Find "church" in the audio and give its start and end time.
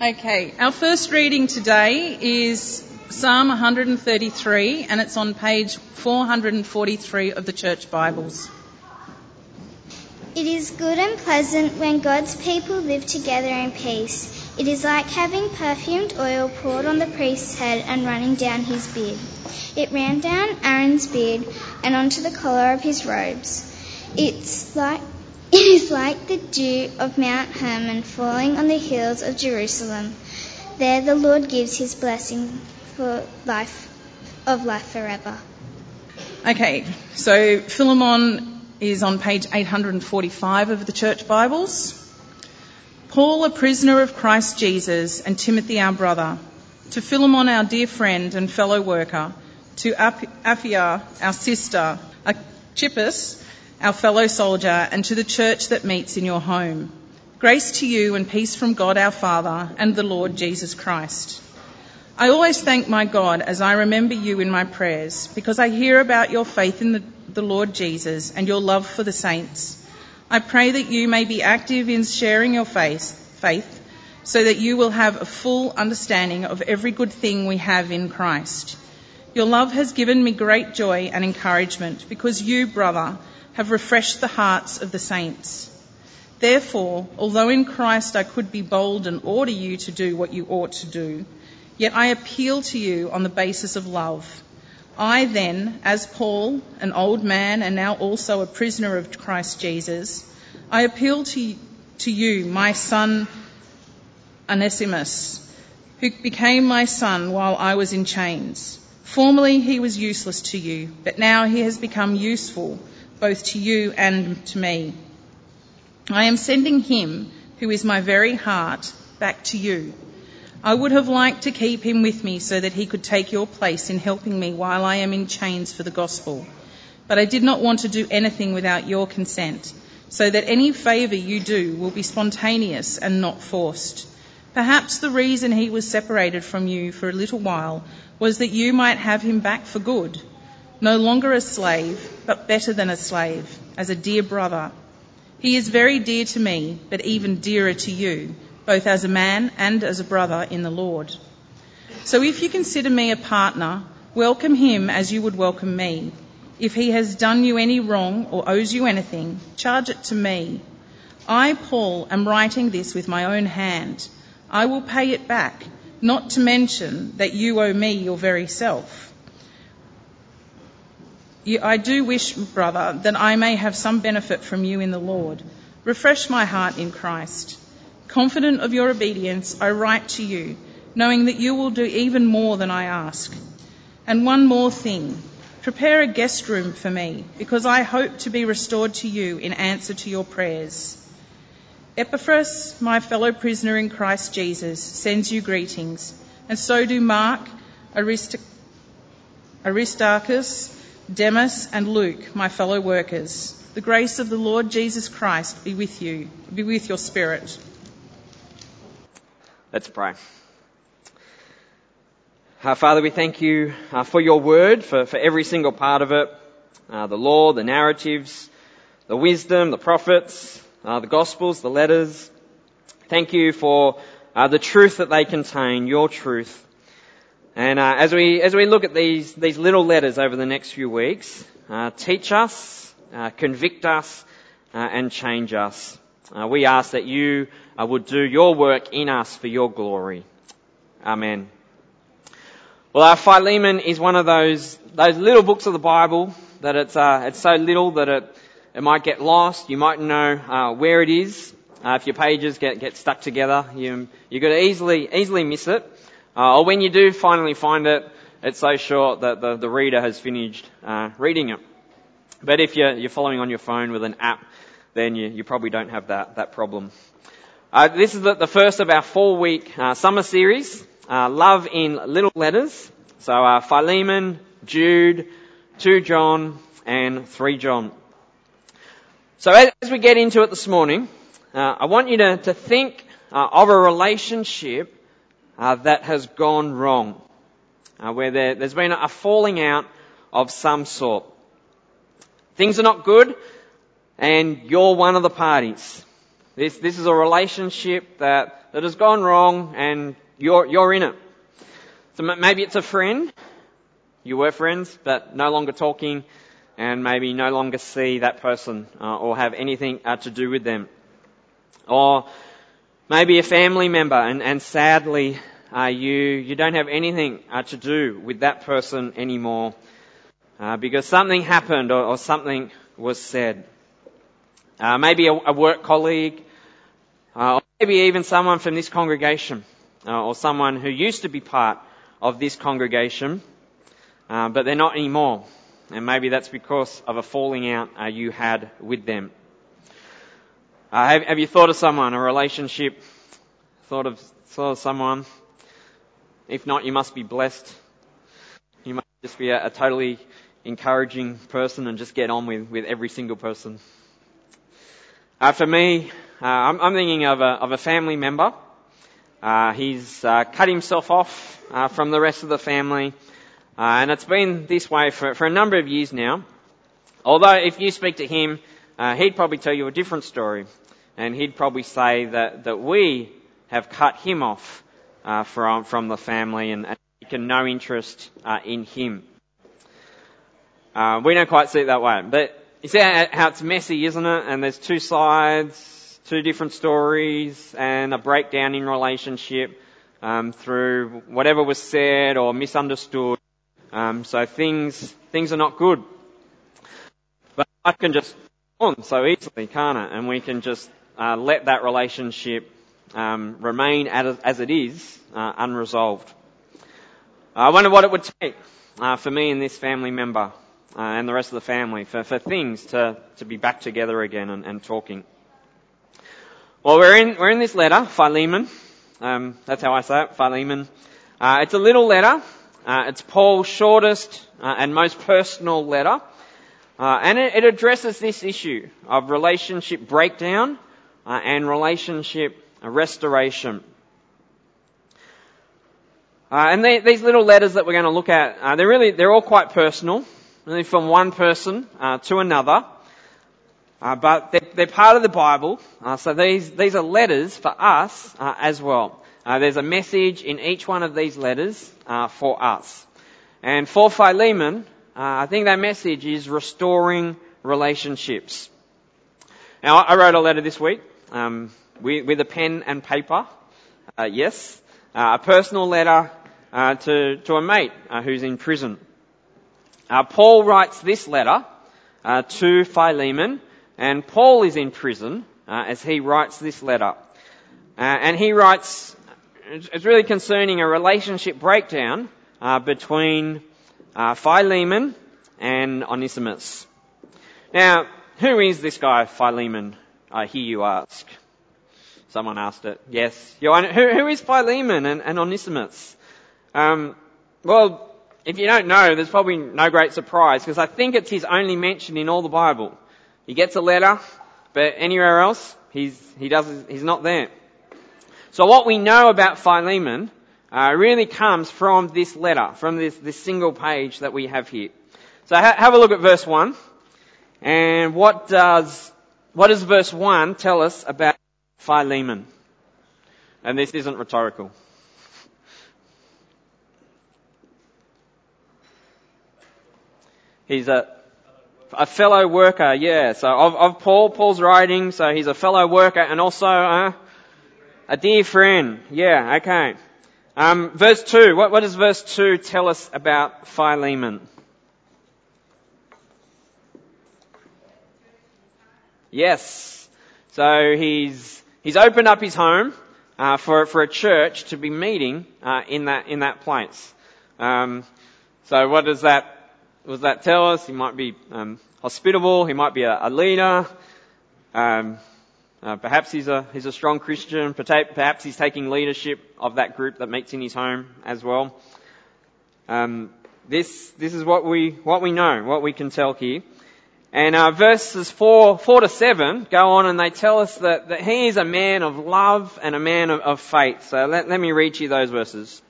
7.52-7.90, 40.92-41.26, 55.24-55.68, 554.08-554.64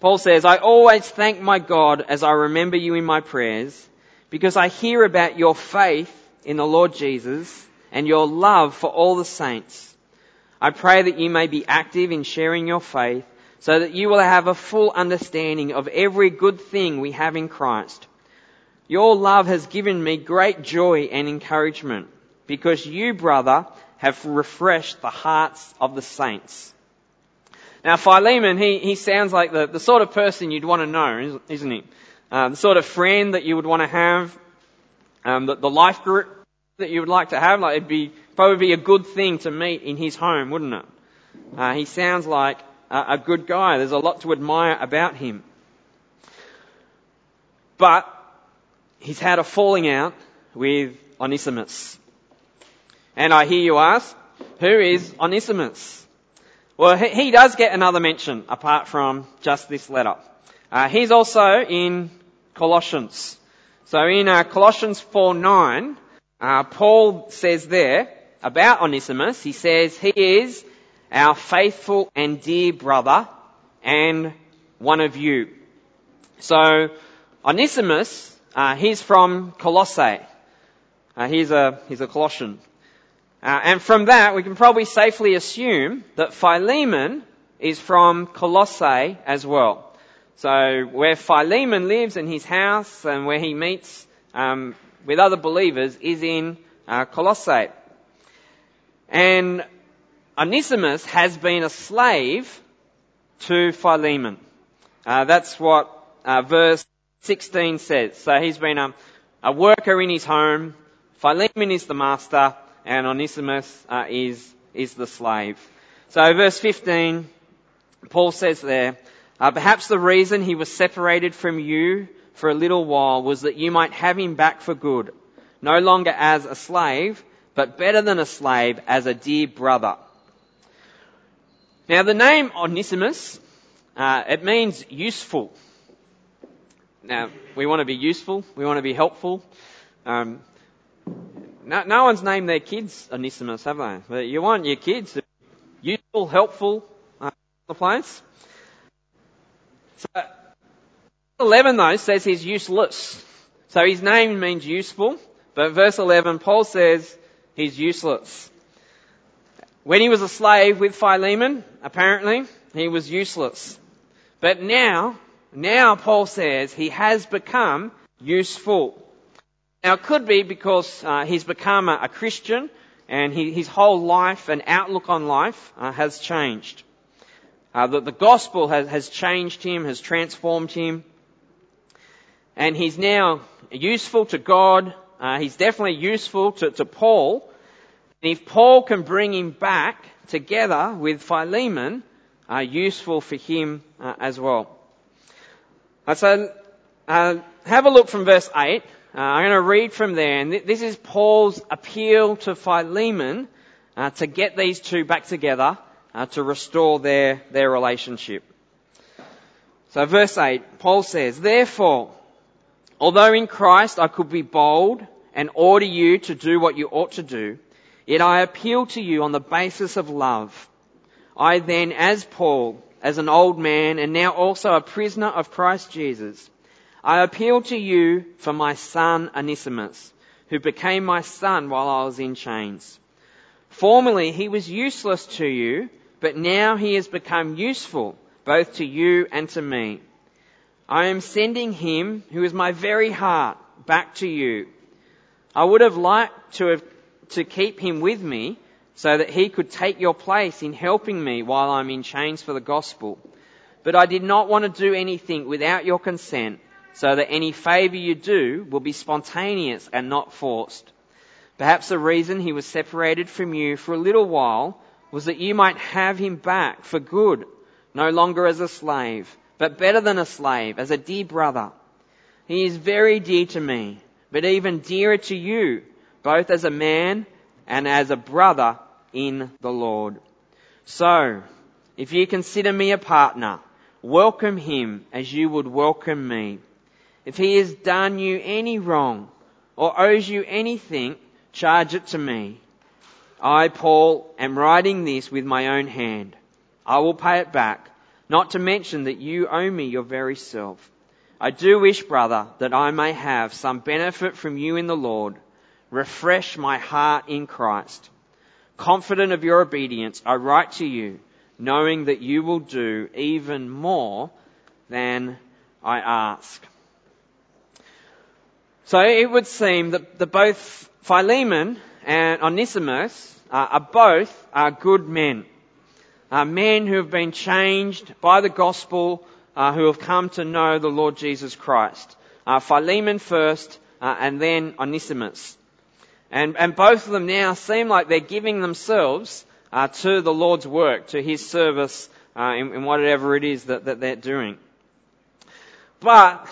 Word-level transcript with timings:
Paul 0.00 0.18
says, 0.18 0.44
I 0.44 0.58
always 0.58 1.08
thank 1.08 1.40
my 1.40 1.58
God 1.58 2.04
as 2.08 2.22
I 2.22 2.30
remember 2.30 2.76
you 2.76 2.94
in 2.94 3.04
my 3.04 3.20
prayers 3.20 3.88
because 4.30 4.56
I 4.56 4.68
hear 4.68 5.02
about 5.02 5.36
your 5.38 5.56
faith 5.56 6.14
in 6.44 6.56
the 6.56 6.66
Lord 6.66 6.94
Jesus 6.94 7.66
and 7.92 8.06
your 8.06 8.26
love 8.26 8.74
for 8.74 8.90
all 8.90 9.16
the 9.16 9.24
saints. 9.24 9.94
I 10.60 10.70
pray 10.70 11.02
that 11.02 11.18
you 11.18 11.30
may 11.30 11.46
be 11.46 11.66
active 11.66 12.10
in 12.10 12.22
sharing 12.24 12.66
your 12.66 12.80
faith 12.80 13.24
so 13.60 13.80
that 13.80 13.92
you 13.92 14.08
will 14.08 14.18
have 14.18 14.46
a 14.46 14.54
full 14.54 14.90
understanding 14.90 15.72
of 15.72 15.88
every 15.88 16.30
good 16.30 16.60
thing 16.60 17.00
we 17.00 17.12
have 17.12 17.36
in 17.36 17.48
Christ. 17.48 18.06
Your 18.86 19.16
love 19.16 19.46
has 19.46 19.66
given 19.66 20.02
me 20.02 20.16
great 20.16 20.62
joy 20.62 21.02
and 21.12 21.28
encouragement 21.28 22.08
because 22.46 22.86
you, 22.86 23.14
brother, 23.14 23.66
have 23.98 24.24
refreshed 24.24 25.00
the 25.00 25.10
hearts 25.10 25.74
of 25.80 25.94
the 25.94 26.02
saints. 26.02 26.72
Now, 27.84 27.96
Philemon, 27.96 28.58
he, 28.58 28.78
he 28.78 28.94
sounds 28.94 29.32
like 29.32 29.52
the, 29.52 29.66
the 29.66 29.80
sort 29.80 30.02
of 30.02 30.12
person 30.12 30.50
you'd 30.50 30.64
want 30.64 30.82
to 30.82 30.86
know, 30.86 31.40
isn't 31.48 31.70
he? 31.70 31.84
Uh, 32.30 32.50
the 32.50 32.56
sort 32.56 32.76
of 32.76 32.84
friend 32.84 33.34
that 33.34 33.44
you 33.44 33.56
would 33.56 33.66
want 33.66 33.82
to 33.82 33.88
have, 33.88 34.36
um, 35.24 35.46
the, 35.46 35.56
the 35.56 35.70
life 35.70 36.02
group 36.02 36.37
that 36.78 36.90
you 36.90 37.00
would 37.00 37.08
like 37.08 37.30
to 37.30 37.40
have. 37.40 37.58
Like 37.58 37.76
it'd 37.78 37.88
be 37.88 38.12
probably 38.36 38.68
be 38.68 38.72
a 38.72 38.76
good 38.76 39.04
thing 39.04 39.38
to 39.38 39.50
meet 39.50 39.82
in 39.82 39.96
his 39.96 40.14
home, 40.14 40.50
wouldn't 40.50 40.74
it? 40.74 40.84
Uh, 41.56 41.74
he 41.74 41.84
sounds 41.84 42.24
like 42.24 42.60
a, 42.88 43.04
a 43.14 43.18
good 43.18 43.48
guy. 43.48 43.78
There's 43.78 43.90
a 43.90 43.98
lot 43.98 44.20
to 44.20 44.30
admire 44.30 44.78
about 44.80 45.16
him. 45.16 45.42
But 47.78 48.06
he's 49.00 49.18
had 49.18 49.40
a 49.40 49.44
falling 49.44 49.88
out 49.88 50.14
with 50.54 50.96
Onesimus. 51.20 51.98
And 53.16 53.34
I 53.34 53.46
hear 53.46 53.60
you 53.60 53.78
ask, 53.78 54.16
who 54.60 54.78
is 54.78 55.12
Onesimus? 55.18 56.06
Well, 56.76 56.96
he, 56.96 57.08
he 57.08 57.30
does 57.32 57.56
get 57.56 57.72
another 57.72 57.98
mention 57.98 58.44
apart 58.48 58.86
from 58.86 59.26
just 59.40 59.68
this 59.68 59.90
letter. 59.90 60.14
Uh, 60.70 60.88
he's 60.88 61.10
also 61.10 61.60
in 61.60 62.08
Colossians. 62.54 63.36
So 63.86 64.06
in 64.06 64.28
uh, 64.28 64.44
Colossians 64.44 65.00
4 65.00 65.34
9, 65.34 65.96
uh, 66.40 66.64
Paul 66.64 67.30
says 67.30 67.66
there 67.66 68.08
about 68.42 68.82
Onesimus, 68.82 69.42
he 69.42 69.52
says 69.52 69.96
he 69.96 70.12
is 70.14 70.64
our 71.10 71.34
faithful 71.34 72.10
and 72.14 72.40
dear 72.40 72.72
brother 72.72 73.28
and 73.82 74.32
one 74.78 75.00
of 75.00 75.16
you. 75.16 75.48
So 76.38 76.88
Onesimus, 77.44 78.36
uh, 78.54 78.76
he's 78.76 79.02
from 79.02 79.52
Colossae. 79.58 80.20
Uh, 81.16 81.26
he's 81.28 81.50
a 81.50 81.80
he's 81.88 82.00
a 82.00 82.06
Colossian, 82.06 82.60
uh, 83.42 83.60
and 83.64 83.82
from 83.82 84.04
that 84.04 84.36
we 84.36 84.44
can 84.44 84.54
probably 84.54 84.84
safely 84.84 85.34
assume 85.34 86.04
that 86.14 86.32
Philemon 86.32 87.24
is 87.58 87.80
from 87.80 88.28
Colossae 88.28 89.18
as 89.26 89.44
well. 89.44 89.92
So 90.36 90.82
where 90.92 91.16
Philemon 91.16 91.88
lives 91.88 92.16
in 92.16 92.28
his 92.28 92.44
house 92.44 93.04
and 93.04 93.26
where 93.26 93.40
he 93.40 93.52
meets 93.54 94.06
um, 94.32 94.76
with 95.06 95.18
other 95.18 95.36
believers 95.36 95.96
is 96.00 96.22
in 96.22 96.56
uh, 96.86 97.04
Colossae. 97.04 97.68
And 99.08 99.64
Onesimus 100.36 101.04
has 101.06 101.36
been 101.36 101.62
a 101.62 101.70
slave 101.70 102.60
to 103.40 103.72
Philemon. 103.72 104.38
Uh, 105.06 105.24
that's 105.24 105.58
what 105.58 105.90
uh, 106.24 106.42
verse 106.42 106.86
16 107.22 107.78
says. 107.78 108.16
So 108.18 108.40
he's 108.40 108.58
been 108.58 108.78
a, 108.78 108.94
a, 109.42 109.52
worker 109.52 110.00
in 110.00 110.10
his 110.10 110.24
home. 110.24 110.74
Philemon 111.14 111.70
is 111.70 111.86
the 111.86 111.94
master, 111.94 112.54
and 112.84 113.06
Onesimus 113.06 113.86
uh, 113.88 114.04
is 114.08 114.54
is 114.74 114.94
the 114.94 115.06
slave. 115.06 115.58
So 116.10 116.32
verse 116.34 116.58
15, 116.58 117.28
Paul 118.10 118.32
says 118.32 118.60
there, 118.60 118.96
uh, 119.40 119.50
perhaps 119.50 119.88
the 119.88 119.98
reason 119.98 120.42
he 120.42 120.54
was 120.54 120.70
separated 120.70 121.34
from 121.34 121.58
you 121.58 122.08
for 122.38 122.50
a 122.50 122.54
little 122.54 122.84
while 122.84 123.22
was 123.22 123.42
that 123.42 123.56
you 123.56 123.70
might 123.70 123.92
have 123.92 124.18
him 124.18 124.36
back 124.36 124.60
for 124.60 124.74
good, 124.74 125.12
no 125.60 125.78
longer 125.80 126.10
as 126.16 126.44
a 126.44 126.54
slave, 126.54 127.22
but 127.54 127.76
better 127.76 128.00
than 128.00 128.18
a 128.18 128.26
slave, 128.26 128.80
as 128.86 129.06
a 129.06 129.14
dear 129.14 129.48
brother. 129.48 129.96
Now 131.88 132.04
the 132.04 132.14
name 132.14 132.52
Onesimus, 132.56 133.40
uh, 133.96 134.22
it 134.28 134.44
means 134.44 134.84
useful. 134.88 135.52
Now 137.02 137.30
we 137.56 137.66
want 137.66 137.80
to 137.80 137.84
be 137.84 137.94
useful, 137.96 138.44
we 138.54 138.64
want 138.64 138.78
to 138.78 138.82
be 138.82 138.92
helpful. 138.92 139.42
Um, 140.06 140.40
no, 141.64 141.82
no, 141.82 142.04
one's 142.04 142.22
named 142.22 142.48
their 142.48 142.60
kids 142.60 143.08
Onesimus, 143.12 143.64
have 143.64 143.78
they? 143.78 143.98
But 144.08 144.26
you 144.26 144.40
want 144.40 144.64
your 144.64 144.76
kids 144.76 145.14
to 145.14 145.22
be 145.22 145.92
useful, 145.92 146.28
helpful, 146.28 146.84
uh, 147.20 147.30
the 147.66 147.74
place. 147.74 148.22
So 149.96 150.22
11 151.40 151.76
though 151.76 151.96
says 151.96 152.24
he's 152.24 152.44
useless. 152.44 153.24
So 153.68 153.86
his 153.86 154.02
name 154.02 154.40
means 154.40 154.66
useful, 154.66 155.18
but 155.54 155.72
verse 155.72 155.98
11, 155.98 156.40
Paul 156.40 156.64
says 156.64 157.16
he's 157.54 157.78
useless. 157.78 158.50
When 159.84 160.00
he 160.00 160.08
was 160.08 160.20
a 160.20 160.28
slave 160.28 160.80
with 160.80 160.96
Philemon, 160.96 161.62
apparently, 161.82 162.44
he 162.74 162.88
was 162.88 163.08
useless. 163.08 163.78
But 164.40 164.60
now, 164.60 165.16
now 165.52 165.94
Paul 165.94 166.26
says 166.26 166.72
he 166.72 166.88
has 166.88 167.24
become 167.24 167.92
useful. 168.20 169.00
Now 169.84 169.94
it 169.94 170.02
could 170.02 170.26
be 170.26 170.42
because 170.42 171.04
uh, 171.04 171.24
he's 171.24 171.44
become 171.44 171.88
a, 171.88 172.00
a 172.02 172.08
Christian 172.08 172.68
and 173.08 173.32
he, 173.32 173.52
his 173.52 173.68
whole 173.68 174.02
life 174.02 174.48
and 174.48 174.62
outlook 174.66 175.08
on 175.08 175.28
life 175.28 175.72
uh, 175.78 175.92
has 175.92 176.18
changed. 176.18 176.82
Uh, 177.72 177.86
the, 177.86 178.00
the 178.00 178.12
gospel 178.12 178.66
has, 178.68 178.88
has 178.88 179.08
changed 179.08 179.62
him, 179.62 179.84
has 179.84 180.00
transformed 180.00 180.72
him 180.72 181.04
and 182.58 182.76
he's 182.76 182.98
now 182.98 183.40
useful 183.70 184.26
to 184.26 184.36
God. 184.36 184.92
Uh, 185.20 185.38
he's 185.38 185.56
definitely 185.56 185.94
useful 185.94 186.52
to, 186.52 186.72
to 186.72 186.84
Paul. 186.84 187.48
And 188.20 188.32
if 188.32 188.44
Paul 188.44 188.82
can 188.82 189.02
bring 189.02 189.32
him 189.32 189.52
back 189.52 190.04
together 190.26 190.92
with 190.92 191.22
Philemon, 191.22 192.02
uh, 192.50 192.58
useful 192.58 193.20
for 193.20 193.36
him 193.36 193.82
uh, 194.00 194.14
as 194.18 194.40
well. 194.40 194.76
Uh, 196.04 196.14
so 196.14 196.52
uh, 197.06 197.36
have 197.64 197.86
a 197.86 197.90
look 197.90 198.08
from 198.08 198.24
verse 198.24 198.50
8. 198.54 198.82
Uh, 199.14 199.20
I'm 199.20 199.42
going 199.44 199.52
to 199.52 199.60
read 199.60 199.92
from 199.92 200.14
there. 200.14 200.40
And 200.40 200.50
th- 200.50 200.64
this 200.64 200.82
is 200.82 200.96
Paul's 200.96 201.62
appeal 201.70 202.36
to 202.38 202.56
Philemon 202.56 203.48
to 204.14 204.26
get 204.28 204.56
these 204.56 204.78
two 204.78 205.04
back 205.04 205.26
together 205.26 205.76
to 206.30 206.42
restore 206.42 207.00
their, 207.00 207.42
their 207.50 207.68
relationship. 207.68 208.44
So 209.90 210.06
verse 210.06 210.38
8, 210.38 210.78
Paul 210.78 211.02
says, 211.02 211.40
Therefore, 211.40 212.12
Although 213.00 213.32
in 213.32 213.46
Christ 213.46 213.98
I 213.98 214.08
could 214.08 214.28
be 214.28 214.42
bold 214.42 215.06
and 215.34 215.50
order 215.54 215.86
you 215.86 216.18
to 216.18 216.34
do 216.34 216.58
what 216.58 216.76
you 216.76 216.88
ought 216.88 217.12
to 217.12 217.22
do, 217.22 217.58
yet 218.06 218.20
I 218.20 218.40
appeal 218.40 218.86
to 218.86 219.00
you 219.00 219.22
on 219.22 219.32
the 219.32 219.40
basis 219.40 219.96
of 219.96 220.10
love. 220.10 220.68
I 221.36 221.60
then, 221.60 221.92
as 221.92 222.24
Paul, 222.24 222.82
as 223.00 223.18
an 223.18 223.28
old 223.28 223.58
man 223.58 223.98
and 224.00 224.12
now 224.12 224.30
also 224.32 224.74
a 224.74 224.80
prisoner 224.80 225.28
of 225.28 225.52
Christ 225.52 225.92
Jesus, 225.92 226.50
I 227.04 227.22
appeal 227.22 227.62
to 227.62 227.76
you 227.76 228.24
for 228.38 228.52
my 228.52 228.74
son 228.74 229.30
Onesimus, 229.36 230.12
who 230.48 230.58
became 230.58 231.04
my 231.04 231.20
son 231.20 231.70
while 231.70 231.88
I 231.88 232.04
was 232.04 232.18
in 232.18 232.34
chains. 232.34 232.98
Formerly 233.68 234.32
he 234.32 234.48
was 234.48 234.68
useless 234.68 235.26
to 235.36 235.46
you, 235.46 235.90
but 236.20 236.36
now 236.36 236.76
he 236.76 236.94
has 236.94 237.06
become 237.06 237.56
useful 237.56 238.18
both 238.44 238.74
to 238.76 238.84
you 238.84 239.28
and 239.30 239.48
to 239.50 239.62
me. 239.62 240.00
I 240.88 241.06
am 241.06 241.20
sending 241.20 241.72
him, 241.72 242.22
who 242.32 242.42
is 242.44 242.54
my 242.54 242.72
very 242.72 243.10
heart, 243.10 243.58
back 243.84 244.14
to 244.16 244.26
you. 244.26 244.68
I 245.54 245.62
would 245.62 245.82
have 245.82 245.98
liked 245.98 246.54
to 246.54 246.68
have, 246.68 246.82
to 247.30 247.44
keep 247.44 247.78
him 247.78 248.00
with 248.00 248.22
me 248.22 248.58
so 248.94 249.18
that 249.18 249.28
he 249.28 249.50
could 249.50 249.70
take 249.70 250.00
your 250.00 250.14
place 250.14 250.62
in 250.62 250.72
helping 250.72 251.22
me 251.22 251.42
while 251.42 251.70
I'm 251.70 251.90
in 251.90 252.02
chains 252.02 252.40
for 252.40 252.54
the 252.54 252.60
gospel. 252.60 253.18
But 253.82 253.96
I 253.96 254.06
did 254.06 254.22
not 254.22 254.48
want 254.48 254.64
to 254.64 254.82
do 254.82 254.94
anything 254.94 255.46
without 255.46 255.84
your 255.84 255.98
consent 255.98 256.58
so 256.94 257.14
that 257.14 257.30
any 257.30 257.52
favour 257.52 257.96
you 257.96 258.14
do 258.14 258.66
will 258.70 258.80
be 258.80 258.92
spontaneous 258.92 259.90
and 259.92 260.08
not 260.08 260.32
forced. 260.32 260.90
Perhaps 261.58 261.90
the 261.90 261.98
reason 261.98 262.40
he 262.40 262.52
was 262.52 262.64
separated 262.64 263.28
from 263.28 263.52
you 263.52 263.76
for 263.76 263.92
a 263.92 263.98
little 263.98 264.24
while 264.24 264.80
was 265.10 265.26
that 265.26 265.36
you 265.36 265.54
might 265.54 265.76
have 265.76 266.18
him 266.18 266.36
back 266.36 266.84
for 266.84 266.98
good, 266.98 267.44
no 267.92 268.08
longer 268.08 268.46
as 268.46 268.60
a 268.60 268.68
slave 268.68 269.36
but 269.58 269.76
better 269.76 270.00
than 270.00 270.18
a 270.18 270.24
slave, 270.24 270.78
as 270.78 270.90
a 270.90 270.96
dear 270.96 271.24
brother. 271.24 271.72
He 272.46 272.64
is 272.64 272.76
very 272.76 273.20
dear 273.20 273.46
to 273.46 273.60
me, 273.60 273.98
but 274.30 274.44
even 274.44 274.78
dearer 274.78 275.18
to 275.18 275.36
you, 275.36 275.82
both 276.22 276.50
as 276.50 276.64
a 276.64 276.70
man 276.70 277.26
and 277.66 277.86
as 277.86 278.10
a 278.10 278.16
brother 278.16 278.78
in 279.12 279.50
the 279.60 279.70
Lord. 279.70 280.20
So, 280.84 281.42
if 281.96 282.12
you 282.12 282.26
consider 282.26 282.72
me 282.72 282.92
a 282.92 282.98
partner, 282.98 283.58
welcome 284.00 284.56
him 284.56 285.04
as 285.12 285.32
you 285.32 285.48
would 285.50 285.66
welcome 285.66 286.26
me. 286.28 286.60
If 287.24 287.36
he 287.36 287.56
has 287.56 287.74
done 287.74 288.18
you 288.18 288.40
any 288.42 288.78
wrong 288.78 289.28
or 289.76 290.00
owes 290.00 290.28
you 290.28 290.44
anything, 290.46 291.16
charge 291.52 291.94
it 291.94 292.06
to 292.08 292.18
me. 292.18 292.60
I, 293.40 293.68
Paul, 293.68 294.32
am 294.38 294.58
writing 294.58 295.04
this 295.04 295.30
with 295.30 295.44
my 295.44 295.78
own 295.78 295.88
hand. 295.88 296.36
I 296.86 296.98
will 296.98 297.14
pay 297.14 297.40
it 297.40 297.52
back 297.52 297.90
not 298.28 298.50
to 298.50 298.58
mention 298.58 299.04
that 299.04 299.18
you 299.18 299.48
owe 299.48 299.70
me 299.70 299.86
your 299.86 300.02
very 300.02 300.36
self. 300.36 300.90
I 301.40 301.50
do 301.50 301.78
wish, 301.78 302.02
brother, 302.02 302.46
that 302.58 302.74
I 302.74 302.90
may 302.90 303.12
have 303.12 303.54
some 303.54 303.78
benefit 303.78 304.36
from 304.36 304.58
you 304.58 304.76
in 304.76 304.86
the 304.86 304.96
Lord. 304.96 305.36
refresh 305.90 306.58
my 306.58 306.78
heart 306.78 307.28
in 307.28 307.46
Christ. 307.46 308.10
Confident 308.76 309.32
of 309.32 309.44
your 309.44 309.60
obedience, 309.60 310.22
I 310.24 310.34
write 310.34 310.72
to 310.72 310.86
you, 310.86 311.20
knowing 311.58 312.04
that 312.06 312.20
you 312.20 312.42
will 312.42 312.60
do 312.60 313.08
even 313.14 313.68
more 313.70 314.30
than 314.88 315.38
I 315.82 315.98
ask. 315.98 316.62
So 318.84 319.00
it 319.00 319.30
would 319.30 319.46
seem 319.46 319.90
that, 319.90 320.30
both 320.30 320.88
Philemon 321.02 321.78
and 322.04 322.42
Onesimus 322.42 323.40
uh, 323.50 323.66
are 323.70 323.88
both 323.92 324.46
are 324.52 324.70
good 324.70 325.08
men. 325.08 325.44
Uh, 326.30 326.44
men 326.44 326.86
who 326.86 326.96
have 326.96 327.10
been 327.10 327.32
changed 327.32 328.14
by 328.20 328.40
the 328.40 328.48
gospel, 328.48 329.26
uh, 329.56 329.72
who 329.72 329.86
have 329.86 329.98
come 329.98 330.28
to 330.28 330.44
know 330.44 330.78
the 330.78 330.88
Lord 330.88 331.16
Jesus 331.16 331.56
Christ. 331.56 332.16
Uh, 332.46 332.60
Philemon 332.60 333.18
first, 333.18 333.78
uh, 334.00 334.14
and 334.18 334.40
then 334.40 334.74
Onesimus. 334.78 335.56
And, 336.30 336.56
and 336.56 336.76
both 336.76 337.06
of 337.06 337.12
them 337.12 337.26
now 337.26 337.54
seem 337.54 337.88
like 337.88 338.08
they're 338.08 338.20
giving 338.20 338.60
themselves 338.60 339.46
uh, 339.72 339.88
to 339.88 340.20
the 340.20 340.32
Lord's 340.32 340.66
work, 340.66 341.08
to 341.08 341.22
His 341.22 341.48
service 341.48 342.08
in, 342.36 342.74
in 342.74 342.84
whatever 342.84 343.34
it 343.34 343.44
is 343.44 343.64
that, 343.64 343.86
that 343.86 344.00
they're 344.00 344.16
doing. 344.16 344.58
But 346.00 346.46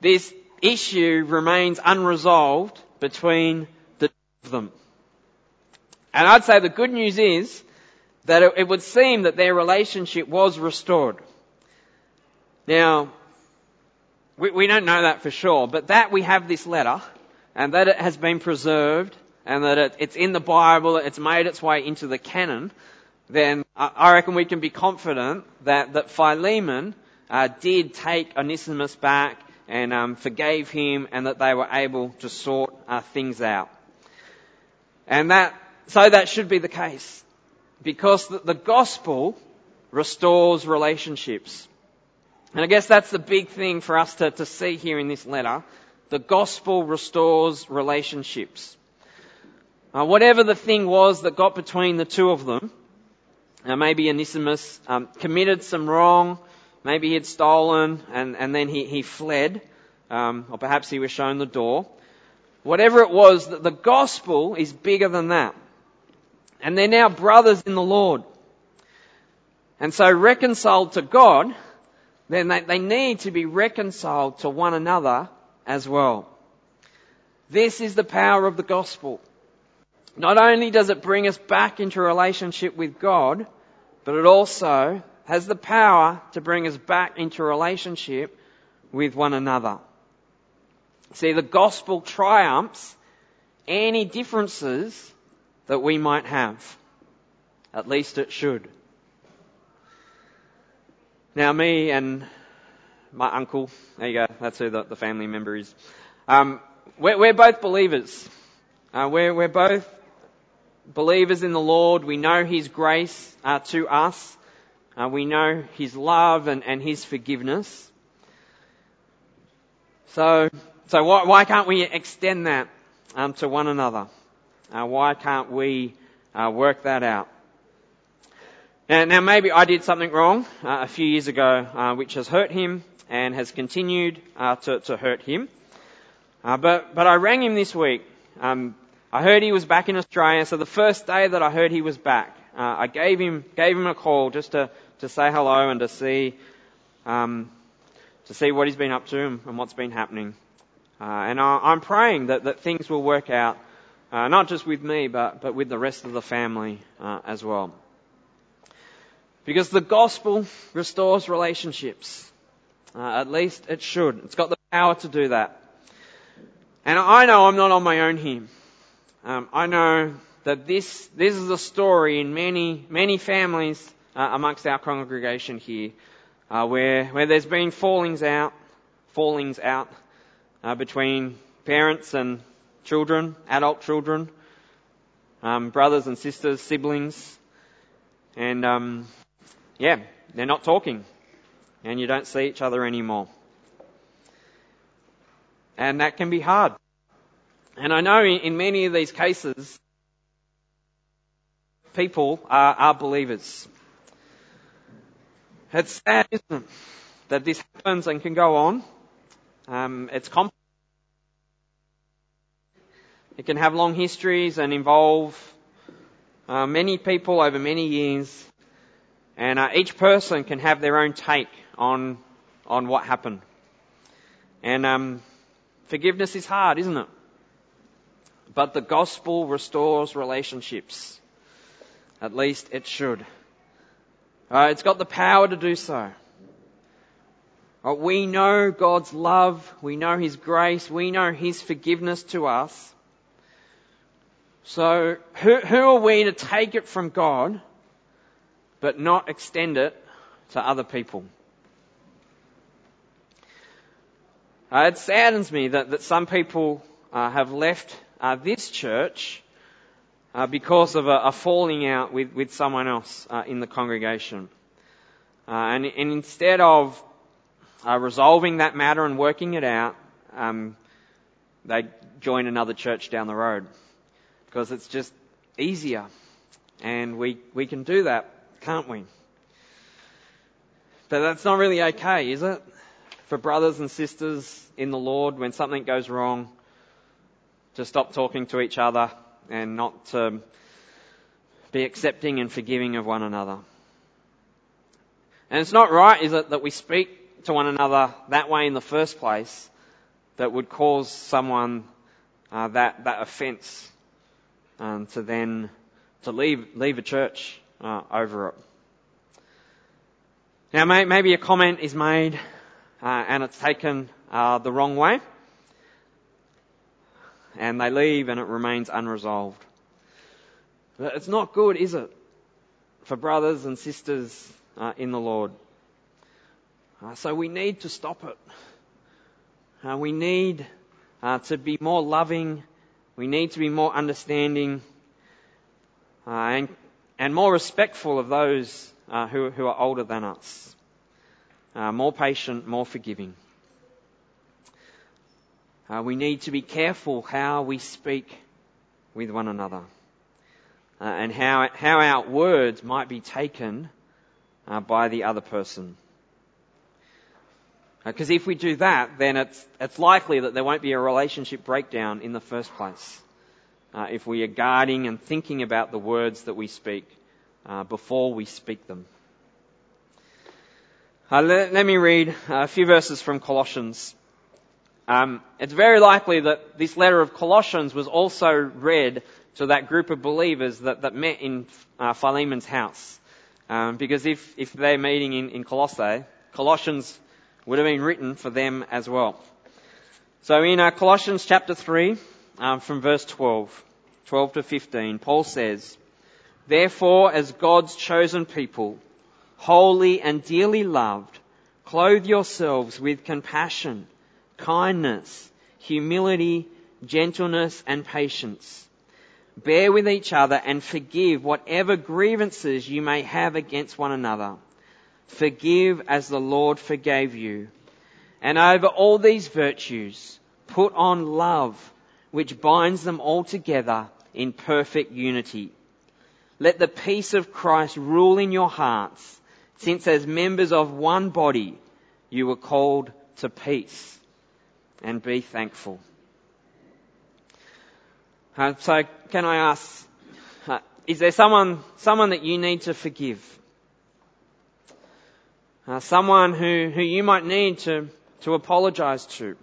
this 0.00 0.32
issue 0.62 1.24
remains 1.26 1.78
unresolved 1.84 2.78
between 2.98 3.68
the 3.98 4.08
two 4.08 4.14
of 4.44 4.50
them. 4.50 4.72
And 6.12 6.26
I'd 6.26 6.44
say 6.44 6.58
the 6.58 6.68
good 6.68 6.92
news 6.92 7.18
is 7.18 7.62
that 8.26 8.42
it, 8.42 8.68
would 8.68 8.82
seem 8.82 9.22
that 9.22 9.36
their 9.36 9.54
relationship 9.54 10.28
was 10.28 10.58
restored. 10.58 11.16
Now, 12.66 13.10
we, 14.36 14.50
we 14.50 14.66
don't 14.66 14.84
know 14.84 15.02
that 15.02 15.22
for 15.22 15.30
sure, 15.30 15.66
but 15.66 15.88
that 15.88 16.12
we 16.12 16.22
have 16.22 16.48
this 16.48 16.66
letter 16.66 17.00
and 17.54 17.74
that 17.74 17.88
it 17.88 17.96
has 17.96 18.16
been 18.16 18.38
preserved 18.38 19.16
and 19.46 19.64
that 19.64 19.78
it, 19.78 19.96
it's 19.98 20.16
in 20.16 20.32
the 20.32 20.40
Bible, 20.40 20.96
it's 20.96 21.18
made 21.18 21.46
its 21.46 21.62
way 21.62 21.84
into 21.84 22.06
the 22.06 22.18
canon, 22.18 22.70
then 23.28 23.64
I 23.76 24.12
reckon 24.12 24.34
we 24.34 24.44
can 24.44 24.60
be 24.60 24.70
confident 24.70 25.44
that, 25.64 25.92
that 25.94 26.10
Philemon 26.10 26.94
uh, 27.30 27.48
did 27.60 27.94
take 27.94 28.36
Onesimus 28.36 28.96
back 28.96 29.40
and 29.68 29.92
um, 29.92 30.16
forgave 30.16 30.68
him 30.68 31.08
and 31.12 31.26
that 31.26 31.38
they 31.38 31.54
were 31.54 31.68
able 31.70 32.10
to 32.20 32.28
sort 32.28 32.74
uh, 32.88 33.00
things 33.00 33.40
out. 33.40 33.70
And 35.06 35.30
that, 35.30 35.54
so 35.86 36.10
that 36.10 36.28
should 36.28 36.48
be 36.48 36.58
the 36.58 36.68
case. 36.68 37.24
Because 37.82 38.28
the, 38.28 38.54
gospel 38.54 39.36
restores 39.90 40.66
relationships. 40.66 41.66
And 42.52 42.62
I 42.62 42.66
guess 42.66 42.86
that's 42.86 43.10
the 43.10 43.18
big 43.18 43.48
thing 43.48 43.80
for 43.80 43.98
us 43.98 44.14
to, 44.16 44.30
to 44.32 44.46
see 44.46 44.76
here 44.76 44.98
in 44.98 45.08
this 45.08 45.24
letter. 45.24 45.64
The 46.10 46.18
gospel 46.18 46.84
restores 46.84 47.70
relationships. 47.70 48.76
Uh, 49.94 50.04
whatever 50.04 50.44
the 50.44 50.54
thing 50.54 50.86
was 50.86 51.22
that 51.22 51.36
got 51.36 51.54
between 51.54 51.96
the 51.96 52.04
two 52.04 52.30
of 52.30 52.44
them, 52.44 52.70
uh, 53.64 53.76
maybe 53.76 54.08
Onesimus 54.10 54.80
um, 54.86 55.08
committed 55.18 55.62
some 55.62 55.88
wrong, 55.88 56.38
maybe 56.84 57.08
he 57.08 57.14
had 57.14 57.26
stolen 57.26 58.00
and, 58.12 58.36
and 58.36 58.54
then 58.54 58.68
he, 58.68 58.84
he 58.84 59.02
fled, 59.02 59.60
um, 60.10 60.46
or 60.50 60.58
perhaps 60.58 60.90
he 60.90 60.98
was 60.98 61.10
shown 61.10 61.38
the 61.38 61.46
door. 61.46 61.86
Whatever 62.62 63.00
it 63.00 63.10
was, 63.10 63.48
the, 63.48 63.58
the 63.58 63.70
gospel 63.70 64.54
is 64.54 64.72
bigger 64.72 65.08
than 65.08 65.28
that. 65.28 65.54
And 66.62 66.76
they're 66.76 66.88
now 66.88 67.08
brothers 67.08 67.62
in 67.62 67.74
the 67.74 67.82
Lord. 67.82 68.22
And 69.78 69.94
so 69.94 70.10
reconciled 70.10 70.92
to 70.92 71.02
God, 71.02 71.54
then 72.28 72.48
they, 72.48 72.60
they 72.60 72.78
need 72.78 73.20
to 73.20 73.30
be 73.30 73.46
reconciled 73.46 74.40
to 74.40 74.50
one 74.50 74.74
another 74.74 75.28
as 75.66 75.88
well. 75.88 76.28
This 77.48 77.80
is 77.80 77.94
the 77.94 78.04
power 78.04 78.46
of 78.46 78.56
the 78.56 78.62
gospel. 78.62 79.20
Not 80.16 80.38
only 80.38 80.70
does 80.70 80.90
it 80.90 81.02
bring 81.02 81.26
us 81.26 81.38
back 81.38 81.80
into 81.80 82.00
relationship 82.00 82.76
with 82.76 82.98
God, 82.98 83.46
but 84.04 84.14
it 84.14 84.26
also 84.26 85.02
has 85.24 85.46
the 85.46 85.56
power 85.56 86.20
to 86.32 86.40
bring 86.40 86.66
us 86.66 86.76
back 86.76 87.18
into 87.18 87.42
relationship 87.42 88.36
with 88.92 89.14
one 89.14 89.32
another. 89.32 89.78
See, 91.14 91.32
the 91.32 91.42
gospel 91.42 92.00
triumphs 92.00 92.96
any 93.66 94.04
differences 94.04 95.12
that 95.70 95.78
we 95.78 95.98
might 95.98 96.26
have. 96.26 96.76
At 97.72 97.86
least 97.86 98.18
it 98.18 98.32
should. 98.32 98.66
Now, 101.36 101.52
me 101.52 101.92
and 101.92 102.26
my 103.12 103.32
uncle, 103.32 103.70
there 103.96 104.08
you 104.08 104.14
go, 104.14 104.26
that's 104.40 104.58
who 104.58 104.70
the, 104.70 104.82
the 104.82 104.96
family 104.96 105.28
member 105.28 105.54
is. 105.54 105.72
Um, 106.26 106.58
we're, 106.98 107.16
we're, 107.16 107.34
both 107.34 107.60
believers. 107.60 108.28
Uh, 108.92 109.08
we're, 109.12 109.32
we're, 109.32 109.46
both 109.46 109.88
believers 110.92 111.44
in 111.44 111.52
the 111.52 111.60
Lord. 111.60 112.02
We 112.02 112.16
know 112.16 112.44
His 112.44 112.66
grace 112.66 113.36
uh, 113.44 113.60
to 113.60 113.86
us. 113.86 114.36
Uh, 114.96 115.08
we 115.08 115.24
know 115.24 115.62
His 115.74 115.94
love 115.94 116.48
and, 116.48 116.64
and 116.64 116.82
His 116.82 117.04
forgiveness. 117.04 117.92
So, 120.08 120.48
so 120.88 121.04
why, 121.04 121.26
why 121.26 121.44
can't 121.44 121.68
we 121.68 121.84
extend 121.84 122.48
that 122.48 122.66
um, 123.14 123.34
to 123.34 123.48
one 123.48 123.68
another? 123.68 124.08
Uh, 124.72 124.86
why 124.86 125.14
can't 125.14 125.50
we 125.50 125.94
uh, 126.34 126.50
work 126.54 126.84
that 126.84 127.02
out? 127.02 127.28
Now, 128.88 129.04
now, 129.04 129.20
maybe 129.20 129.50
I 129.50 129.64
did 129.64 129.84
something 129.84 130.10
wrong 130.10 130.46
uh, 130.62 130.80
a 130.82 130.86
few 130.86 131.06
years 131.06 131.28
ago, 131.28 131.66
uh, 131.74 131.94
which 131.94 132.14
has 132.14 132.28
hurt 132.28 132.50
him 132.50 132.84
and 133.08 133.34
has 133.34 133.50
continued 133.50 134.20
uh, 134.36 134.56
to, 134.56 134.80
to, 134.80 134.96
hurt 134.96 135.22
him. 135.22 135.48
But, 136.42 136.94
but 136.94 137.06
I 137.06 137.14
rang 137.14 137.42
him 137.42 137.54
this 137.54 137.74
week. 137.74 138.02
Um, 138.40 138.74
I 139.12 139.22
heard 139.22 139.42
he 139.42 139.52
was 139.52 139.64
back 139.64 139.88
in 139.88 139.96
Australia, 139.96 140.46
so 140.46 140.56
the 140.56 140.66
first 140.66 141.06
day 141.06 141.26
that 141.26 141.42
I 141.42 141.50
heard 141.50 141.72
he 141.72 141.82
was 141.82 141.98
back, 141.98 142.36
I 142.56 142.86
gave 142.86 143.18
him 143.18 143.44
gave 143.56 143.76
him 143.76 143.86
a 143.86 143.94
call 143.94 144.30
just 144.30 144.52
to, 144.52 144.70
to 144.98 145.08
say 145.08 145.30
hello 145.30 145.70
and 145.70 145.80
to 145.80 145.88
see 145.88 146.34
um, 147.06 147.50
to 148.26 148.34
see 148.34 148.52
what 148.52 148.68
he's 148.68 148.76
been 148.76 148.92
up 148.92 149.06
to 149.06 149.18
and, 149.18 149.40
and 149.46 149.58
what's 149.58 149.72
been 149.72 149.90
happening. 149.90 150.34
Uh, 151.00 151.04
and 151.04 151.40
I, 151.40 151.72
am 151.72 151.80
praying 151.80 152.26
that, 152.26 152.44
that 152.44 152.60
things 152.60 152.88
will 152.88 153.02
work 153.02 153.30
out, 153.30 153.58
not 154.12 154.48
just 154.48 154.66
with 154.66 154.82
me, 154.82 155.08
but 155.08 155.40
but 155.40 155.54
with 155.54 155.68
the 155.68 155.78
rest 155.78 156.04
of 156.04 156.12
the 156.12 156.22
family 156.22 156.78
as 157.00 157.44
well. 157.44 157.72
Because 159.44 159.70
the 159.70 159.80
gospel 159.80 160.46
restores 160.74 161.28
relationships. 161.28 162.30
Uh, 162.94 163.20
at 163.20 163.30
least 163.30 163.64
it 163.68 163.82
should. 163.82 164.20
It's 164.24 164.34
got 164.34 164.50
the 164.50 164.56
power 164.72 164.94
to 164.96 165.08
do 165.08 165.28
that. 165.28 165.60
And 166.84 166.98
I 166.98 167.26
know 167.26 167.46
I'm 167.46 167.56
not 167.56 167.70
on 167.70 167.82
my 167.82 168.00
own 168.00 168.16
here. 168.16 168.42
Um, 169.24 169.48
I 169.52 169.66
know 169.66 170.14
that 170.44 170.66
this 170.66 171.06
this 171.16 171.34
is 171.34 171.50
a 171.50 171.58
story 171.58 172.20
in 172.20 172.34
many 172.34 172.84
many 172.88 173.18
families 173.18 173.78
uh, 174.16 174.30
amongst 174.32 174.66
our 174.66 174.78
congregation 174.78 175.58
here, 175.58 175.90
uh, 176.50 176.66
where 176.66 177.04
where 177.06 177.26
there's 177.26 177.46
been 177.46 177.70
fallings 177.70 178.22
out, 178.22 178.52
fallings 179.14 179.58
out 179.58 179.88
uh, 180.64 180.74
between 180.74 181.38
parents 181.64 182.14
and 182.14 182.40
children, 182.84 183.36
adult 183.48 183.82
children, 183.82 184.28
um, 185.42 185.70
brothers 185.70 186.06
and 186.06 186.18
sisters, 186.18 186.60
siblings, 186.60 187.38
and 188.36 188.64
um, 188.64 189.06
yeah, 189.78 190.00
they're 190.34 190.46
not 190.46 190.64
talking 190.64 191.04
and 191.84 191.98
you 191.98 192.06
don't 192.06 192.26
see 192.26 192.46
each 192.46 192.62
other 192.62 192.84
anymore. 192.84 193.28
And 195.76 196.00
that 196.00 196.16
can 196.16 196.30
be 196.30 196.40
hard. 196.40 196.74
And 197.76 197.92
I 197.92 198.00
know 198.00 198.22
in 198.24 198.56
many 198.56 198.84
of 198.84 198.92
these 198.92 199.12
cases, 199.12 199.78
people 201.94 202.40
are, 202.50 202.74
are 202.74 202.94
believers. 202.94 203.66
It's 205.72 206.02
sad, 206.04 206.26
isn't 206.30 206.64
it, 206.64 206.68
that 207.28 207.44
this 207.44 207.62
happens 207.74 208.06
and 208.06 208.20
can 208.20 208.34
go 208.34 208.56
on. 208.56 208.82
Um, 209.68 210.10
it's 210.12 210.28
complex. 210.28 210.59
It 213.40 213.46
can 213.46 213.56
have 213.56 213.72
long 213.72 213.94
histories 213.94 214.58
and 214.58 214.70
involve 214.70 215.34
uh, 216.46 216.66
many 216.66 216.98
people 216.98 217.40
over 217.40 217.58
many 217.58 217.86
years. 217.86 218.44
And 219.34 219.58
uh, 219.58 219.70
each 219.74 219.96
person 219.96 220.44
can 220.44 220.58
have 220.58 220.82
their 220.82 220.98
own 220.98 221.14
take 221.14 221.48
on, 221.78 222.18
on 222.66 222.86
what 222.86 223.04
happened. 223.04 223.40
And 224.62 224.84
um, 224.84 225.22
forgiveness 225.86 226.36
is 226.36 226.44
hard, 226.44 226.78
isn't 226.80 226.94
it? 226.94 227.06
But 228.52 228.74
the 228.74 228.82
gospel 228.82 229.46
restores 229.46 230.14
relationships. 230.14 231.18
At 232.20 232.36
least 232.36 232.68
it 232.72 232.86
should. 232.86 233.24
Uh, 234.50 234.68
it's 234.70 234.82
got 234.82 234.98
the 234.98 235.06
power 235.06 235.48
to 235.48 235.56
do 235.56 235.76
so. 235.76 236.12
Uh, 237.86 237.94
we 237.94 238.26
know 238.26 238.70
God's 238.70 239.14
love. 239.14 239.74
We 239.80 239.96
know 239.96 240.18
His 240.18 240.36
grace. 240.36 240.90
We 240.90 241.10
know 241.10 241.32
His 241.32 241.62
forgiveness 241.62 242.22
to 242.34 242.44
us. 242.46 242.94
So 244.70 245.16
who, 245.34 245.56
who 245.56 245.76
are 245.76 245.98
we 245.98 246.22
to 246.22 246.32
take 246.32 246.76
it 246.76 246.86
from 246.86 247.08
God 247.08 247.60
but 248.78 249.00
not 249.00 249.28
extend 249.28 249.76
it 249.76 250.00
to 250.50 250.64
other 250.64 250.84
people. 250.84 251.24
Uh, 254.70 254.84
it 254.86 254.96
saddens 254.96 255.50
me 255.50 255.66
that, 255.68 255.90
that 255.90 256.02
some 256.02 256.24
people 256.24 256.84
uh, 257.12 257.30
have 257.30 257.50
left 257.50 257.96
uh, 258.20 258.36
this 258.36 258.70
church 258.70 259.42
uh, 260.36 260.46
because 260.46 260.94
of 260.94 261.08
a, 261.08 261.18
a, 261.24 261.32
falling 261.32 261.84
out 261.84 262.12
with, 262.12 262.32
with 262.32 262.54
someone 262.54 262.86
else 262.86 263.26
uh, 263.28 263.42
in 263.48 263.58
the 263.58 263.66
congregation. 263.66 264.48
Uh, 265.48 265.50
and, 265.50 265.84
and, 265.84 266.12
instead 266.12 266.60
of 266.60 267.02
resolving 267.84 268.58
that 268.58 268.76
matter 268.76 269.04
and 269.04 269.18
working 269.18 269.54
it 269.54 269.64
out, 269.64 269.96
um, 270.36 270.76
they 271.64 271.88
join 272.20 272.46
another 272.46 272.72
church 272.72 273.10
down 273.10 273.26
the 273.26 273.34
road 273.34 273.66
because 274.50 274.72
it's 274.72 274.88
just 274.88 275.12
easier. 275.56 276.06
And 276.82 277.18
we, 277.18 277.38
we 277.54 277.66
can 277.66 277.84
do 277.84 278.04
that, 278.04 278.28
can't 278.60 278.88
we? 278.88 279.04
But 281.08 281.20
that's 281.20 281.44
not 281.44 281.58
really 281.58 281.80
okay, 281.82 282.32
is 282.32 282.42
it? 282.42 282.60
For 283.26 283.38
brothers 283.38 283.78
and 283.78 283.88
sisters 283.90 284.66
in 284.76 284.90
the 284.90 284.98
Lord, 284.98 285.38
when 285.38 285.52
something 285.52 285.84
goes 285.84 286.08
wrong, 286.08 286.48
to 287.76 287.84
stop 287.84 288.12
talking 288.12 288.46
to 288.46 288.60
each 288.60 288.76
other 288.76 289.12
and 289.48 289.76
not 289.76 290.06
to 290.06 290.40
be 291.70 291.84
accepting 291.84 292.40
and 292.40 292.50
forgiving 292.50 292.96
of 292.96 293.06
one 293.06 293.22
another. 293.22 293.58
And 295.48 295.60
it's 295.60 295.72
not 295.72 295.92
right, 295.92 296.20
is 296.20 296.32
it, 296.32 296.50
that 296.50 296.62
we 296.62 296.70
speak 296.70 297.44
to 297.44 297.52
one 297.52 297.68
another 297.68 298.12
that 298.28 298.50
way 298.50 298.66
in 298.66 298.74
the 298.74 298.80
first 298.80 299.18
place 299.18 299.68
that 300.36 300.50
would 300.52 300.68
cause 300.68 301.08
someone 301.08 301.84
uh, 302.50 302.68
that, 302.68 303.04
that 303.04 303.22
offence 303.22 303.90
um, 304.80 305.06
to 305.06 305.22
then 305.22 305.70
to 306.22 306.32
leave, 306.32 306.68
leave 306.74 306.98
a 306.98 307.02
church 307.02 307.60
uh, 307.80 308.02
over 308.10 308.48
it. 308.48 308.54
Now, 310.72 310.84
may, 310.84 311.04
maybe 311.04 311.34
a 311.34 311.38
comment 311.38 311.80
is 311.80 311.94
made 311.94 312.34
uh, 313.02 313.24
and 313.28 313.42
it's 313.42 313.58
taken 313.58 314.08
uh, 314.30 314.58
the 314.58 314.70
wrong 314.70 314.96
way, 314.96 315.20
and 317.58 317.80
they 317.80 317.90
leave 317.90 318.28
and 318.28 318.38
it 318.38 318.46
remains 318.46 318.90
unresolved. 318.92 319.64
It's 320.98 321.28
not 321.28 321.54
good, 321.54 321.76
is 321.76 321.94
it, 321.94 322.14
for 323.04 323.16
brothers 323.16 323.64
and 323.64 323.78
sisters 323.78 324.52
uh, 324.76 324.92
in 324.98 325.12
the 325.12 325.20
Lord? 325.20 325.52
Uh, 327.02 327.14
so 327.14 327.34
we 327.34 327.48
need 327.48 327.80
to 327.80 327.88
stop 327.88 328.22
it. 328.24 328.36
Uh, 329.82 329.96
we 329.96 330.12
need 330.12 330.66
to 331.44 331.56
be 331.56 331.78
more 331.80 332.02
loving. 332.02 332.62
We 333.20 333.26
need 333.26 333.50
to 333.50 333.58
be 333.58 333.68
more 333.68 333.92
understanding 333.92 334.80
and, 336.24 336.74
and 337.18 337.34
more 337.34 337.52
respectful 337.52 338.18
of 338.18 338.30
those 338.30 338.90
uh, 339.10 339.26
who, 339.26 339.50
who, 339.50 339.66
are 339.66 339.78
older 339.78 340.04
than 340.04 340.24
us. 340.24 340.74
Uh, 341.74 341.92
more 341.92 342.14
patient, 342.14 342.66
more 342.66 342.86
forgiving. 342.86 343.34
Uh, 345.90 346.00
we 346.02 346.16
need 346.16 346.40
to 346.40 346.50
be 346.50 346.62
careful 346.62 347.20
how 347.20 347.60
we 347.60 347.76
speak 347.76 348.26
with 349.12 349.28
one 349.28 349.48
another 349.48 349.82
uh, 350.98 351.04
and 351.04 351.30
how, 351.30 351.68
how 351.74 352.00
our 352.00 352.26
words 352.26 352.82
might 352.82 353.10
be 353.10 353.20
taken 353.20 353.90
uh, 354.66 354.80
by 354.80 355.08
the 355.08 355.24
other 355.24 355.42
person. 355.42 355.94
Because 358.04 358.30
uh, 358.30 358.34
if 358.34 358.46
we 358.46 358.54
do 358.54 358.76
that, 358.76 359.18
then 359.18 359.36
it's, 359.36 359.66
it's 359.80 359.98
likely 359.98 360.40
that 360.40 360.54
there 360.54 360.64
won't 360.64 360.82
be 360.82 360.92
a 360.92 360.98
relationship 360.98 361.64
breakdown 361.64 362.22
in 362.22 362.32
the 362.32 362.40
first 362.40 362.72
place. 362.74 363.20
if 363.94 364.26
we 364.26 364.42
are 364.42 364.46
guarding 364.46 365.06
and 365.06 365.20
thinking 365.20 365.62
about 365.62 365.90
the 365.90 365.98
words 365.98 366.44
that 366.44 366.54
we 366.54 366.66
speak 366.66 367.06
uh, 367.66 367.84
before 367.84 368.32
we 368.34 368.44
speak 368.44 368.86
them. 368.86 369.06
Uh, 371.30 371.42
let, 371.42 371.72
let, 371.72 371.86
me 371.86 371.96
read 371.96 372.34
a 372.48 372.66
few 372.66 372.86
verses 372.86 373.22
from 373.22 373.38
Colossians. 373.38 374.14
Um, 375.06 375.42
it's 375.58 375.72
very 375.72 376.00
likely 376.00 376.40
that 376.40 376.78
this 376.78 376.96
letter 376.96 377.20
of 377.20 377.34
Colossians 377.34 377.94
was 377.94 378.08
also 378.08 378.50
read 378.52 379.22
to 379.56 379.66
that 379.66 379.88
group 379.88 380.10
of 380.10 380.22
believers 380.22 380.80
that, 380.80 381.02
that 381.02 381.14
met 381.14 381.40
in 381.40 381.66
uh, 381.98 382.14
Philemon's 382.14 382.66
house. 382.66 383.18
Um, 383.68 383.96
because 383.96 384.26
if, 384.26 384.58
if 384.58 384.72
they're 384.72 384.98
meeting 384.98 385.32
in, 385.32 385.50
in 385.50 385.64
Colossae, 385.64 386.24
Colossians 386.52 387.16
would 387.66 387.78
have 387.78 387.86
been 387.86 388.02
written 388.02 388.34
for 388.34 388.50
them 388.50 388.84
as 388.90 389.08
well. 389.08 389.38
So 390.42 390.62
in 390.62 390.80
uh, 390.80 390.90
Colossians 390.90 391.44
chapter 391.44 391.74
3, 391.74 392.16
um, 392.58 392.80
from 392.80 393.00
verse 393.00 393.24
12, 393.24 393.84
12 394.26 394.52
to 394.54 394.62
15, 394.62 395.18
Paul 395.18 395.44
says, 395.44 395.96
Therefore, 396.66 397.32
as 397.32 397.52
God's 397.52 397.96
chosen 397.96 398.46
people, 398.46 398.98
holy 399.56 400.20
and 400.20 400.44
dearly 400.44 400.84
loved, 400.84 401.38
clothe 401.84 402.26
yourselves 402.26 403.00
with 403.00 403.24
compassion, 403.24 404.06
kindness, 404.56 405.50
humility, 405.78 406.68
gentleness, 407.04 407.82
and 407.86 408.04
patience. 408.04 408.86
Bear 409.56 409.92
with 409.92 410.08
each 410.08 410.32
other 410.32 410.60
and 410.64 410.82
forgive 410.82 411.44
whatever 411.44 411.96
grievances 411.96 412.88
you 412.88 413.02
may 413.02 413.22
have 413.22 413.56
against 413.56 413.98
one 413.98 414.12
another. 414.12 414.56
Forgive 415.30 416.02
as 416.08 416.28
the 416.28 416.40
Lord 416.40 416.78
forgave 416.78 417.34
you. 417.34 417.68
And 418.42 418.58
over 418.58 418.88
all 418.88 419.18
these 419.18 419.48
virtues, 419.48 420.38
put 420.66 420.92
on 420.94 421.26
love, 421.26 421.92
which 422.30 422.60
binds 422.60 423.04
them 423.04 423.20
all 423.20 423.44
together 423.44 424.08
in 424.34 424.52
perfect 424.52 425.12
unity. 425.12 425.70
Let 426.58 426.78
the 426.78 426.88
peace 426.88 427.32
of 427.32 427.52
Christ 427.52 427.96
rule 427.96 428.38
in 428.38 428.52
your 428.52 428.68
hearts, 428.68 429.40
since 429.78 430.06
as 430.06 430.26
members 430.26 430.72
of 430.72 430.92
one 430.92 431.30
body 431.30 431.78
you 432.28 432.46
were 432.46 432.56
called 432.56 433.12
to 433.36 433.48
peace. 433.48 434.18
And 435.02 435.22
be 435.22 435.40
thankful. 435.40 435.98
Uh, 438.56 438.74
so, 438.78 439.04
can 439.30 439.44
I 439.46 439.56
ask, 439.56 440.06
uh, 440.66 440.80
is 441.06 441.18
there 441.20 441.32
someone, 441.32 441.82
someone 441.96 442.30
that 442.30 442.42
you 442.42 442.58
need 442.58 442.82
to 442.82 442.94
forgive? 442.94 443.59
Uh, 445.90 445.98
someone 445.98 446.54
who, 446.54 446.88
who 446.94 447.02
you 447.02 447.24
might 447.24 447.44
need 447.44 447.80
to, 447.80 448.08
to 448.42 448.54
apologize 448.54 449.26
to? 449.26 449.56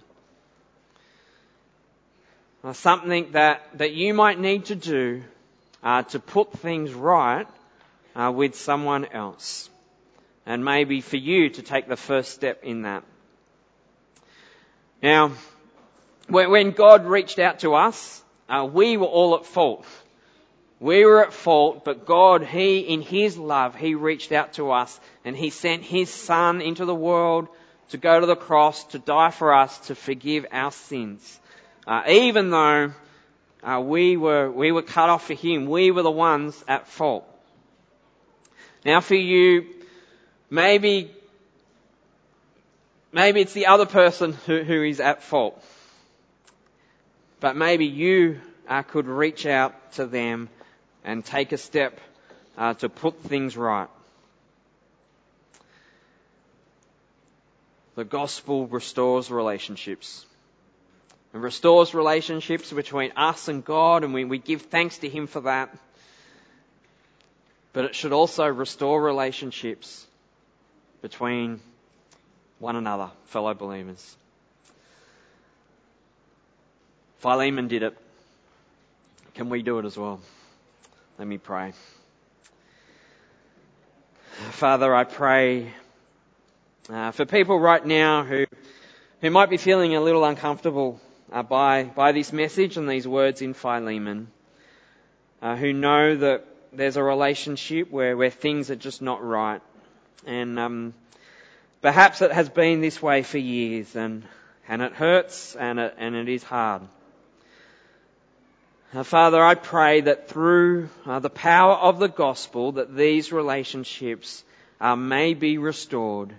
Uh, 2.61 2.73
something 2.73 3.31
that, 3.31 3.61
that 3.75 3.93
you 3.93 4.13
might 4.13 4.37
need 4.37 4.65
to 4.65 4.75
do 4.75 5.23
uh, 5.81 6.03
to 6.03 6.19
put 6.19 6.51
things 6.51 6.93
right 6.93 7.47
uh, 8.13 8.29
with 8.35 8.57
someone 8.57 9.05
else. 9.05 9.69
And 10.45 10.65
maybe 10.65 10.99
for 10.99 11.15
you 11.15 11.49
to 11.51 11.61
take 11.61 11.87
the 11.87 11.95
first 11.95 12.33
step 12.33 12.61
in 12.61 12.81
that. 12.81 13.05
Now, 15.01 15.31
when 16.27 16.71
God 16.71 17.05
reached 17.05 17.39
out 17.39 17.59
to 17.59 17.75
us, 17.75 18.21
uh, 18.49 18.67
we 18.69 18.97
were 18.97 19.05
all 19.05 19.35
at 19.35 19.45
fault. 19.45 19.85
We 20.79 21.05
were 21.05 21.23
at 21.23 21.33
fault, 21.33 21.83
but 21.83 22.05
God, 22.05 22.43
He, 22.43 22.79
in 22.79 23.01
His 23.01 23.37
love, 23.37 23.75
He 23.75 23.95
reached 23.95 24.31
out 24.31 24.53
to 24.53 24.71
us 24.71 24.99
and 25.25 25.35
He 25.35 25.49
sent 25.49 25.83
His 25.83 26.09
Son 26.09 26.61
into 26.61 26.85
the 26.85 26.95
world 26.95 27.47
to 27.89 27.97
go 27.97 28.19
to 28.19 28.25
the 28.25 28.35
cross, 28.35 28.83
to 28.85 28.99
die 28.99 29.31
for 29.31 29.53
us, 29.53 29.77
to 29.87 29.95
forgive 29.95 30.45
our 30.51 30.71
sins. 30.71 31.39
Uh, 31.87 32.03
even 32.07 32.49
though 32.49 32.91
uh, 33.63 33.81
we 33.81 34.17
were 34.17 34.51
we 34.51 34.71
were 34.71 34.81
cut 34.81 35.09
off 35.09 35.27
for 35.27 35.33
Him. 35.33 35.65
We 35.65 35.91
were 35.91 36.03
the 36.03 36.11
ones 36.11 36.63
at 36.67 36.87
fault. 36.87 37.25
Now, 38.85 39.01
for 39.01 39.15
you, 39.15 39.65
maybe 40.49 41.11
maybe 43.11 43.41
it's 43.41 43.53
the 43.53 43.67
other 43.67 43.85
person 43.85 44.33
who, 44.45 44.63
who 44.63 44.83
is 44.83 44.99
at 44.99 45.23
fault, 45.23 45.61
but 47.39 47.55
maybe 47.55 47.85
you 47.85 48.39
uh, 48.67 48.83
could 48.83 49.07
reach 49.07 49.45
out 49.45 49.93
to 49.93 50.05
them 50.05 50.49
and 51.07 51.23
take 51.23 51.53
a 51.53 51.57
step 51.57 51.99
uh, 52.57 52.73
to 52.75 52.89
put 52.89 53.17
things 53.21 53.55
right. 53.55 53.87
The 57.95 58.03
gospel 58.03 58.67
restores 58.67 59.31
relationships. 59.31 60.25
It 61.33 61.37
restores 61.37 61.93
relationships 61.93 62.73
between 62.73 63.13
us 63.15 63.47
and 63.47 63.63
God, 63.63 64.03
and 64.03 64.13
we, 64.13 64.25
we 64.25 64.37
give 64.37 64.63
thanks 64.63 64.97
to 64.99 65.09
Him 65.09 65.27
for 65.27 65.41
that. 65.41 65.75
But 67.71 67.85
it 67.85 67.95
should 67.95 68.11
also 68.11 68.45
restore 68.45 69.01
relationships 69.01 70.05
between 71.01 71.61
one 72.59 72.75
another, 72.75 73.11
fellow 73.27 73.53
believers. 73.53 74.15
Philemon 77.19 77.69
did 77.69 77.83
it. 77.83 77.97
Can 79.35 79.49
we 79.49 79.61
do 79.61 79.79
it 79.79 79.85
as 79.85 79.97
well? 79.97 80.19
Let 81.17 81.27
me 81.27 81.39
pray. 81.39 81.73
Father, 84.51 84.93
I 84.93 85.03
pray 85.03 85.73
uh, 86.91 87.10
for 87.10 87.25
people 87.25 87.60
right 87.60 87.84
now 87.84 88.23
who, 88.23 88.45
who 89.21 89.32
might 89.32 89.49
be 89.49 89.58
feeling 89.58 89.95
a 89.95 90.01
little 90.01 90.23
uncomfortable 90.23 91.01
uh, 91.32 91.41
by, 91.41 91.86
by 91.86 92.12
this 92.12 92.32
message 92.32 92.77
and 92.77 92.88
these 92.88 93.08
words 93.08 93.41
in 93.41 93.56
Philemon, 93.56 94.27
uh, 95.41 95.56
who 95.56 95.73
know 95.73 96.17
that 96.17 96.45
there's 96.71 96.97
a 96.97 97.03
relationship 97.03 97.89
where, 97.89 98.15
where 98.15 98.30
things 98.30 98.69
are 98.69 98.75
just 98.75 99.01
not 99.01 99.23
right. 99.23 99.62
And 100.27 100.60
um, 100.60 100.93
perhaps 101.82 102.21
it 102.21 102.32
has 102.32 102.47
been 102.47 102.80
this 102.80 103.01
way 103.01 103.23
for 103.23 103.39
years, 103.39 103.95
and, 103.95 104.23
and 104.67 104.84
it 104.84 104.93
hurts 104.93 105.56
and 105.56 105.80
it, 105.80 105.95
and 105.97 106.13
it 106.13 106.30
is 106.30 106.43
hard. 106.43 106.84
Father, 109.04 109.43
I 109.43 109.56
pray 109.56 110.02
that 110.02 110.30
through 110.30 110.89
uh, 111.06 111.19
the 111.19 111.30
power 111.30 111.73
of 111.76 112.00
the 112.00 112.08
gospel 112.08 112.73
that 112.73 112.95
these 112.95 113.34
relationships 113.34 114.43
uh, 114.80 114.95
may 114.95 115.34
be 115.34 115.58
restored 115.58 116.34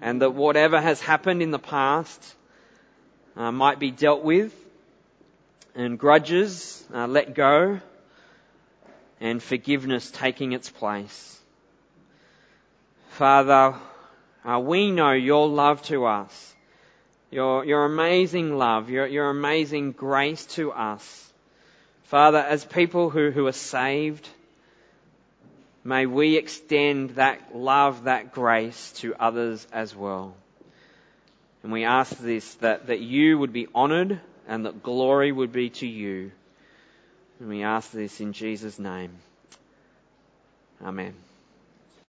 and 0.00 0.22
that 0.22 0.32
whatever 0.32 0.80
has 0.80 1.00
happened 1.00 1.42
in 1.42 1.50
the 1.50 1.58
past 1.58 2.34
uh, 3.36 3.52
might 3.52 3.78
be 3.78 3.90
dealt 3.90 4.22
with 4.22 4.54
and 5.74 5.98
grudges 5.98 6.82
uh, 6.94 7.06
let 7.06 7.34
go 7.34 7.78
and 9.20 9.42
forgiveness 9.42 10.10
taking 10.10 10.52
its 10.52 10.70
place. 10.70 11.38
Father, 13.10 13.74
uh, 14.44 14.58
we 14.58 14.90
know 14.90 15.12
your 15.12 15.46
love 15.46 15.82
to 15.82 16.06
us, 16.06 16.54
your, 17.30 17.64
your 17.64 17.84
amazing 17.84 18.56
love, 18.56 18.90
your, 18.90 19.06
your 19.06 19.30
amazing 19.30 19.92
grace 19.92 20.44
to 20.46 20.72
us. 20.72 21.32
Father, 22.04 22.38
as 22.38 22.64
people 22.64 23.10
who, 23.10 23.30
who 23.30 23.46
are 23.46 23.52
saved, 23.52 24.28
may 25.82 26.06
we 26.06 26.36
extend 26.36 27.10
that 27.10 27.54
love, 27.54 28.04
that 28.04 28.32
grace 28.32 28.92
to 28.98 29.14
others 29.18 29.66
as 29.72 29.94
well. 29.94 30.34
And 31.62 31.72
we 31.72 31.84
ask 31.84 32.16
this, 32.18 32.54
that, 32.56 32.86
that 32.86 33.00
you 33.00 33.38
would 33.38 33.52
be 33.52 33.66
honoured 33.74 34.20
and 34.46 34.66
that 34.66 34.84
glory 34.84 35.32
would 35.32 35.52
be 35.52 35.70
to 35.70 35.86
you. 35.86 36.30
And 37.40 37.48
we 37.48 37.64
ask 37.64 37.90
this 37.90 38.20
in 38.20 38.32
Jesus' 38.32 38.78
name. 38.78 39.10
Amen. 40.80 41.25